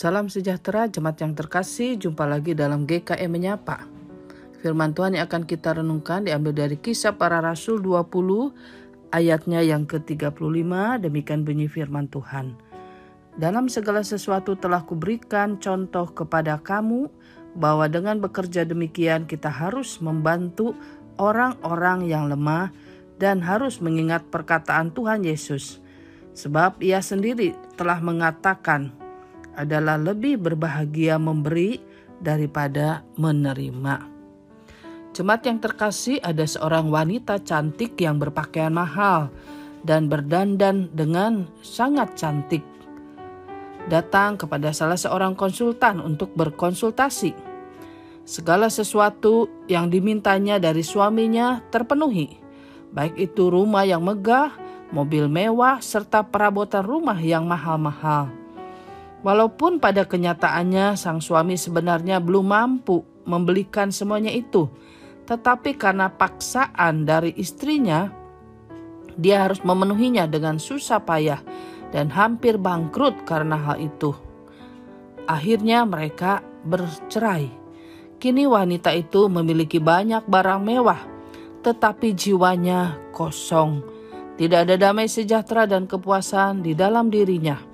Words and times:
Salam 0.00 0.32
sejahtera 0.32 0.88
jemaat 0.88 1.20
yang 1.20 1.36
terkasih, 1.36 2.00
jumpa 2.00 2.24
lagi 2.24 2.56
dalam 2.56 2.88
GKM 2.88 3.28
Menyapa. 3.28 3.84
Firman 4.64 4.96
Tuhan 4.96 5.12
yang 5.12 5.28
akan 5.28 5.44
kita 5.44 5.76
renungkan 5.76 6.24
diambil 6.24 6.56
dari 6.56 6.80
kisah 6.80 7.20
para 7.20 7.44
rasul 7.44 7.84
20 7.84 8.08
ayatnya 9.12 9.60
yang 9.60 9.84
ke-35, 9.84 11.04
demikian 11.04 11.44
bunyi 11.44 11.68
firman 11.68 12.08
Tuhan. 12.08 12.56
Dalam 13.36 13.68
segala 13.68 14.00
sesuatu 14.00 14.56
telah 14.56 14.88
kuberikan 14.88 15.60
contoh 15.60 16.08
kepada 16.16 16.56
kamu 16.56 17.12
bahwa 17.60 17.84
dengan 17.84 18.24
bekerja 18.24 18.64
demikian 18.64 19.28
kita 19.28 19.52
harus 19.52 20.00
membantu 20.00 20.72
orang-orang 21.20 22.08
yang 22.08 22.24
lemah 22.32 22.72
dan 23.20 23.44
harus 23.44 23.84
mengingat 23.84 24.24
perkataan 24.32 24.96
Tuhan 24.96 25.28
Yesus. 25.28 25.76
Sebab 26.32 26.80
ia 26.80 27.04
sendiri 27.04 27.52
telah 27.76 28.00
mengatakan 28.00 28.96
adalah 29.60 30.00
lebih 30.00 30.40
berbahagia 30.40 31.20
memberi 31.20 31.76
daripada 32.20 33.04
menerima. 33.20 34.08
Jemaat 35.10 35.42
yang 35.42 35.58
terkasih 35.58 36.22
ada 36.22 36.46
seorang 36.46 36.86
wanita 36.86 37.42
cantik 37.42 37.98
yang 37.98 38.22
berpakaian 38.22 38.70
mahal 38.70 39.28
dan 39.82 40.06
berdandan 40.06 40.86
dengan 40.94 41.50
sangat 41.66 42.14
cantik. 42.14 42.62
Datang 43.90 44.38
kepada 44.38 44.70
salah 44.70 44.94
seorang 44.94 45.34
konsultan 45.34 45.98
untuk 45.98 46.30
berkonsultasi. 46.38 47.34
Segala 48.22 48.70
sesuatu 48.70 49.50
yang 49.66 49.90
dimintanya 49.90 50.62
dari 50.62 50.86
suaminya 50.86 51.58
terpenuhi, 51.74 52.38
baik 52.94 53.18
itu 53.18 53.50
rumah 53.50 53.82
yang 53.82 54.06
megah, 54.06 54.54
mobil 54.94 55.26
mewah, 55.26 55.82
serta 55.82 56.22
perabotan 56.22 56.86
rumah 56.86 57.18
yang 57.18 57.50
mahal-mahal. 57.50 58.39
Walaupun 59.20 59.84
pada 59.84 60.08
kenyataannya 60.08 60.96
sang 60.96 61.20
suami 61.20 61.60
sebenarnya 61.60 62.24
belum 62.24 62.46
mampu 62.48 63.04
membelikan 63.28 63.92
semuanya 63.92 64.32
itu, 64.32 64.72
tetapi 65.28 65.76
karena 65.76 66.08
paksaan 66.08 67.04
dari 67.04 67.36
istrinya, 67.36 68.08
dia 69.20 69.44
harus 69.44 69.60
memenuhinya 69.60 70.24
dengan 70.24 70.56
susah 70.56 71.04
payah 71.04 71.44
dan 71.92 72.08
hampir 72.08 72.56
bangkrut 72.56 73.28
karena 73.28 73.60
hal 73.60 73.76
itu. 73.76 74.16
Akhirnya 75.28 75.84
mereka 75.84 76.40
bercerai. 76.64 77.52
Kini 78.16 78.44
wanita 78.48 78.92
itu 78.96 79.28
memiliki 79.28 79.80
banyak 79.80 80.24
barang 80.28 80.60
mewah, 80.64 81.00
tetapi 81.60 82.16
jiwanya 82.16 82.96
kosong. 83.12 83.84
Tidak 84.40 84.64
ada 84.64 84.80
damai 84.80 85.08
sejahtera 85.08 85.68
dan 85.68 85.84
kepuasan 85.84 86.64
di 86.64 86.72
dalam 86.72 87.12
dirinya. 87.12 87.69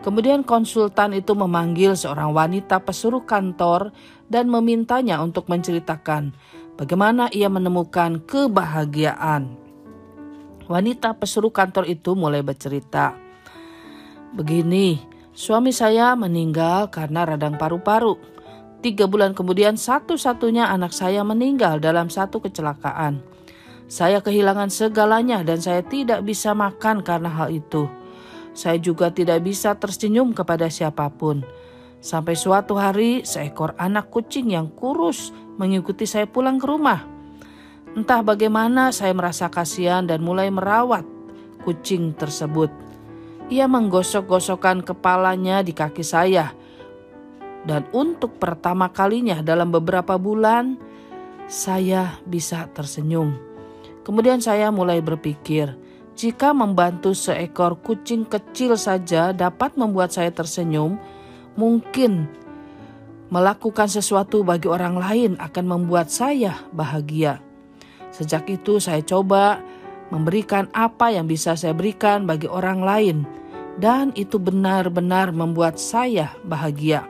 Kemudian 0.00 0.40
konsultan 0.48 1.12
itu 1.12 1.36
memanggil 1.36 1.92
seorang 1.92 2.32
wanita 2.32 2.80
pesuruh 2.80 3.28
kantor 3.28 3.92
dan 4.32 4.48
memintanya 4.48 5.20
untuk 5.20 5.44
menceritakan 5.52 6.32
bagaimana 6.80 7.28
ia 7.28 7.52
menemukan 7.52 8.24
kebahagiaan. 8.24 9.60
Wanita 10.64 11.20
pesuruh 11.20 11.52
kantor 11.52 11.84
itu 11.84 12.16
mulai 12.16 12.40
bercerita. 12.40 13.12
Begini, 14.32 14.96
suami 15.36 15.74
saya 15.74 16.16
meninggal 16.16 16.88
karena 16.88 17.28
radang 17.28 17.60
paru-paru. 17.60 18.16
Tiga 18.80 19.04
bulan 19.04 19.36
kemudian 19.36 19.76
satu-satunya 19.76 20.72
anak 20.72 20.96
saya 20.96 21.20
meninggal 21.20 21.76
dalam 21.76 22.08
satu 22.08 22.40
kecelakaan. 22.40 23.20
Saya 23.90 24.24
kehilangan 24.24 24.72
segalanya 24.72 25.44
dan 25.44 25.60
saya 25.60 25.84
tidak 25.84 26.24
bisa 26.24 26.56
makan 26.56 27.04
karena 27.04 27.28
hal 27.28 27.52
itu. 27.52 27.99
Saya 28.50 28.78
juga 28.82 29.14
tidak 29.14 29.46
bisa 29.46 29.74
tersenyum 29.78 30.34
kepada 30.34 30.66
siapa 30.66 31.06
pun. 31.10 31.42
Sampai 32.00 32.34
suatu 32.34 32.80
hari 32.80 33.22
seekor 33.28 33.76
anak 33.76 34.08
kucing 34.08 34.50
yang 34.50 34.72
kurus 34.72 35.30
mengikuti 35.60 36.08
saya 36.08 36.24
pulang 36.24 36.56
ke 36.56 36.66
rumah. 36.66 37.04
Entah 37.92 38.22
bagaimana 38.24 38.94
saya 38.94 39.12
merasa 39.12 39.50
kasihan 39.50 40.06
dan 40.06 40.22
mulai 40.24 40.48
merawat 40.48 41.04
kucing 41.66 42.16
tersebut. 42.16 42.72
Ia 43.50 43.66
menggosok-gosokkan 43.66 44.86
kepalanya 44.86 45.60
di 45.60 45.74
kaki 45.74 46.06
saya. 46.06 46.54
Dan 47.66 47.84
untuk 47.92 48.40
pertama 48.40 48.88
kalinya 48.88 49.44
dalam 49.44 49.68
beberapa 49.68 50.16
bulan, 50.16 50.80
saya 51.50 52.16
bisa 52.24 52.70
tersenyum. 52.72 53.36
Kemudian 54.06 54.40
saya 54.40 54.72
mulai 54.72 55.04
berpikir, 55.04 55.76
jika 56.20 56.52
membantu 56.52 57.16
seekor 57.16 57.80
kucing 57.80 58.28
kecil 58.28 58.76
saja 58.76 59.32
dapat 59.32 59.72
membuat 59.80 60.12
saya 60.12 60.28
tersenyum, 60.28 61.00
mungkin 61.56 62.28
melakukan 63.32 63.88
sesuatu 63.88 64.44
bagi 64.44 64.68
orang 64.68 65.00
lain 65.00 65.30
akan 65.40 65.64
membuat 65.64 66.12
saya 66.12 66.60
bahagia. 66.76 67.40
Sejak 68.12 68.52
itu, 68.52 68.76
saya 68.76 69.00
coba 69.00 69.64
memberikan 70.12 70.68
apa 70.76 71.08
yang 71.08 71.24
bisa 71.24 71.56
saya 71.56 71.72
berikan 71.72 72.28
bagi 72.28 72.52
orang 72.52 72.84
lain, 72.84 73.16
dan 73.80 74.12
itu 74.12 74.36
benar-benar 74.36 75.32
membuat 75.32 75.80
saya 75.80 76.36
bahagia. 76.44 77.00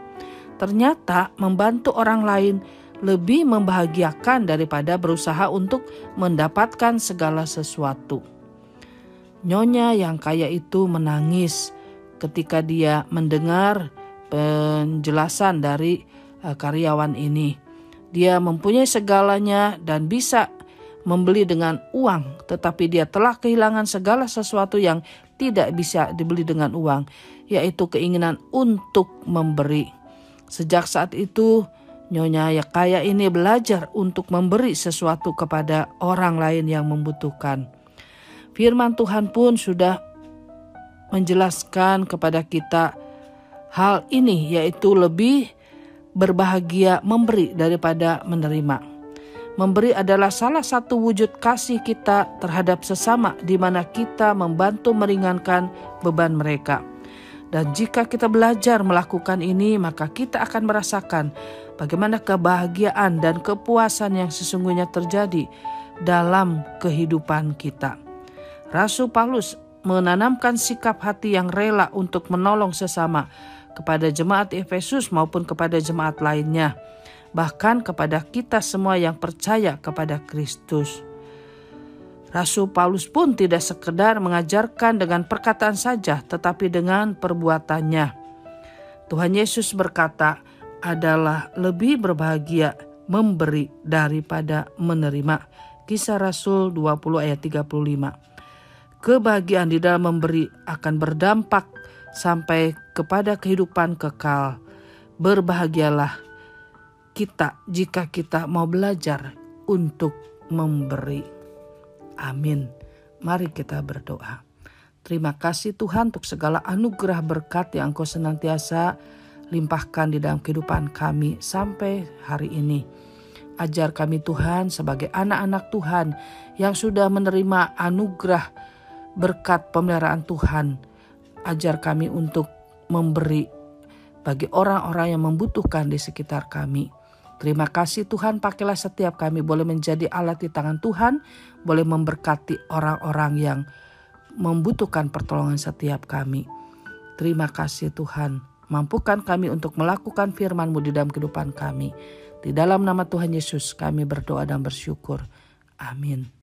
Ternyata, 0.55 1.35
membantu 1.35 1.99
orang 1.99 2.23
lain 2.23 2.55
lebih 3.03 3.43
membahagiakan 3.43 4.47
daripada 4.47 4.95
berusaha 4.95 5.51
untuk 5.51 5.83
mendapatkan 6.15 7.03
segala 7.03 7.43
sesuatu. 7.43 8.40
Nyonya 9.41 9.97
yang 9.97 10.21
kaya 10.21 10.53
itu 10.53 10.85
menangis 10.85 11.73
ketika 12.21 12.61
dia 12.61 13.09
mendengar 13.09 13.89
penjelasan 14.29 15.65
dari 15.65 16.05
uh, 16.45 16.53
karyawan 16.53 17.17
ini. 17.17 17.57
Dia 18.13 18.37
mempunyai 18.37 18.85
segalanya 18.85 19.81
dan 19.81 20.11
bisa 20.11 20.53
membeli 21.09 21.49
dengan 21.49 21.81
uang, 21.97 22.45
tetapi 22.45 22.93
dia 22.93 23.09
telah 23.09 23.39
kehilangan 23.41 23.89
segala 23.89 24.29
sesuatu 24.29 24.77
yang 24.77 25.01
tidak 25.41 25.73
bisa 25.73 26.13
dibeli 26.13 26.45
dengan 26.45 26.77
uang, 26.77 27.09
yaitu 27.49 27.89
keinginan 27.89 28.37
untuk 28.53 29.09
memberi. 29.25 29.89
Sejak 30.51 30.85
saat 30.85 31.17
itu, 31.17 31.65
Nyonya 32.11 32.51
yang 32.51 32.67
kaya 32.67 33.07
ini 33.07 33.31
belajar 33.31 33.87
untuk 33.95 34.35
memberi 34.35 34.75
sesuatu 34.75 35.31
kepada 35.31 35.87
orang 36.03 36.43
lain 36.43 36.67
yang 36.67 36.91
membutuhkan. 36.91 37.80
Firman 38.53 38.99
Tuhan 38.99 39.31
pun 39.31 39.55
sudah 39.55 40.03
menjelaskan 41.11 42.07
kepada 42.07 42.43
kita 42.47 42.95
hal 43.71 44.07
ini 44.11 44.55
yaitu 44.55 44.95
lebih 44.95 45.51
berbahagia 46.15 46.99
memberi 47.07 47.55
daripada 47.55 48.23
menerima. 48.27 48.83
Memberi 49.59 49.93
adalah 49.93 50.33
salah 50.33 50.65
satu 50.65 50.97
wujud 50.97 51.37
kasih 51.43 51.83
kita 51.83 52.27
terhadap 52.41 52.87
sesama 52.87 53.37
di 53.45 53.59
mana 53.61 53.85
kita 53.85 54.33
membantu 54.33 54.95
meringankan 54.95 55.69
beban 56.01 56.33
mereka. 56.33 56.81
Dan 57.51 57.75
jika 57.75 58.07
kita 58.07 58.31
belajar 58.31 58.79
melakukan 58.87 59.43
ini, 59.43 59.75
maka 59.75 60.07
kita 60.07 60.39
akan 60.47 60.71
merasakan 60.71 61.35
bagaimana 61.75 62.23
kebahagiaan 62.23 63.19
dan 63.19 63.43
kepuasan 63.43 64.23
yang 64.23 64.31
sesungguhnya 64.31 64.87
terjadi 64.95 65.51
dalam 66.07 66.63
kehidupan 66.79 67.59
kita. 67.59 68.10
Rasul 68.71 69.11
Paulus 69.11 69.59
menanamkan 69.83 70.55
sikap 70.55 71.03
hati 71.03 71.35
yang 71.35 71.51
rela 71.51 71.91
untuk 71.91 72.31
menolong 72.31 72.71
sesama 72.71 73.27
kepada 73.75 74.15
jemaat 74.15 74.55
Efesus 74.55 75.11
maupun 75.11 75.43
kepada 75.43 75.83
jemaat 75.83 76.23
lainnya, 76.23 76.79
bahkan 77.35 77.83
kepada 77.83 78.23
kita 78.23 78.63
semua 78.63 78.95
yang 78.95 79.19
percaya 79.19 79.75
kepada 79.75 80.23
Kristus. 80.23 81.03
Rasul 82.31 82.71
Paulus 82.71 83.11
pun 83.11 83.35
tidak 83.35 83.59
sekedar 83.59 84.23
mengajarkan 84.23 85.03
dengan 85.03 85.27
perkataan 85.27 85.75
saja, 85.75 86.23
tetapi 86.23 86.71
dengan 86.71 87.19
perbuatannya. 87.19 88.07
Tuhan 89.11 89.35
Yesus 89.35 89.75
berkata, 89.75 90.39
adalah 90.81 91.53
lebih 91.59 92.01
berbahagia 92.01 92.73
memberi 93.11 93.69
daripada 93.83 94.71
menerima. 94.79 95.45
Kisah 95.85 96.17
Rasul 96.17 96.71
20 96.71 97.19
ayat 97.19 97.43
35 97.43 98.31
kebahagiaan 99.01 99.73
di 99.73 99.81
dalam 99.81 100.07
memberi 100.07 100.47
akan 100.69 100.95
berdampak 101.01 101.67
sampai 102.13 102.77
kepada 102.93 103.41
kehidupan 103.41 103.97
kekal. 103.97 104.61
Berbahagialah 105.21 106.17
kita 107.13 107.61
jika 107.69 108.09
kita 108.09 108.49
mau 108.49 108.65
belajar 108.65 109.37
untuk 109.69 110.13
memberi. 110.49 111.21
Amin. 112.21 112.69
Mari 113.21 113.53
kita 113.53 113.81
berdoa. 113.85 114.45
Terima 115.01 115.37
kasih 115.37 115.73
Tuhan 115.77 116.13
untuk 116.13 116.29
segala 116.29 116.61
anugerah 116.65 117.25
berkat 117.25 117.73
yang 117.77 117.93
Engkau 117.93 118.05
senantiasa 118.05 119.01
limpahkan 119.49 120.13
di 120.13 120.19
dalam 120.21 120.41
kehidupan 120.41 120.93
kami 120.93 121.41
sampai 121.41 122.05
hari 122.25 122.53
ini. 122.53 122.85
Ajar 123.61 123.93
kami 123.93 124.25
Tuhan 124.25 124.73
sebagai 124.73 125.13
anak-anak 125.13 125.69
Tuhan 125.69 126.07
yang 126.57 126.73
sudah 126.73 127.13
menerima 127.13 127.77
anugerah 127.77 128.45
berkat 129.19 129.75
pemeliharaan 129.75 130.23
Tuhan. 130.27 130.79
Ajar 131.47 131.81
kami 131.81 132.07
untuk 132.13 132.47
memberi 132.93 133.49
bagi 134.21 134.47
orang-orang 134.53 135.17
yang 135.17 135.23
membutuhkan 135.25 135.89
di 135.89 135.97
sekitar 135.97 136.53
kami. 136.53 136.93
Terima 137.41 137.65
kasih 137.65 138.05
Tuhan, 138.05 138.37
pakailah 138.37 138.77
setiap 138.77 139.17
kami 139.17 139.41
boleh 139.41 139.65
menjadi 139.65 140.05
alat 140.13 140.45
di 140.45 140.53
tangan 140.53 140.77
Tuhan, 140.77 141.25
boleh 141.65 141.89
memberkati 141.89 142.69
orang-orang 142.69 143.33
yang 143.41 143.59
membutuhkan 144.37 145.09
pertolongan 145.09 145.57
setiap 145.57 146.05
kami. 146.05 146.45
Terima 147.17 147.49
kasih 147.49 147.97
Tuhan, 147.97 148.45
mampukan 148.69 149.25
kami 149.25 149.49
untuk 149.49 149.81
melakukan 149.81 150.37
firman-Mu 150.37 150.85
di 150.85 150.93
dalam 150.93 151.09
kehidupan 151.09 151.57
kami. 151.57 151.97
Di 152.41 152.53
dalam 152.53 152.85
nama 152.85 153.05
Tuhan 153.09 153.33
Yesus 153.33 153.73
kami 153.73 154.05
berdoa 154.05 154.45
dan 154.45 154.65
bersyukur. 154.65 155.25
Amin. 155.77 156.33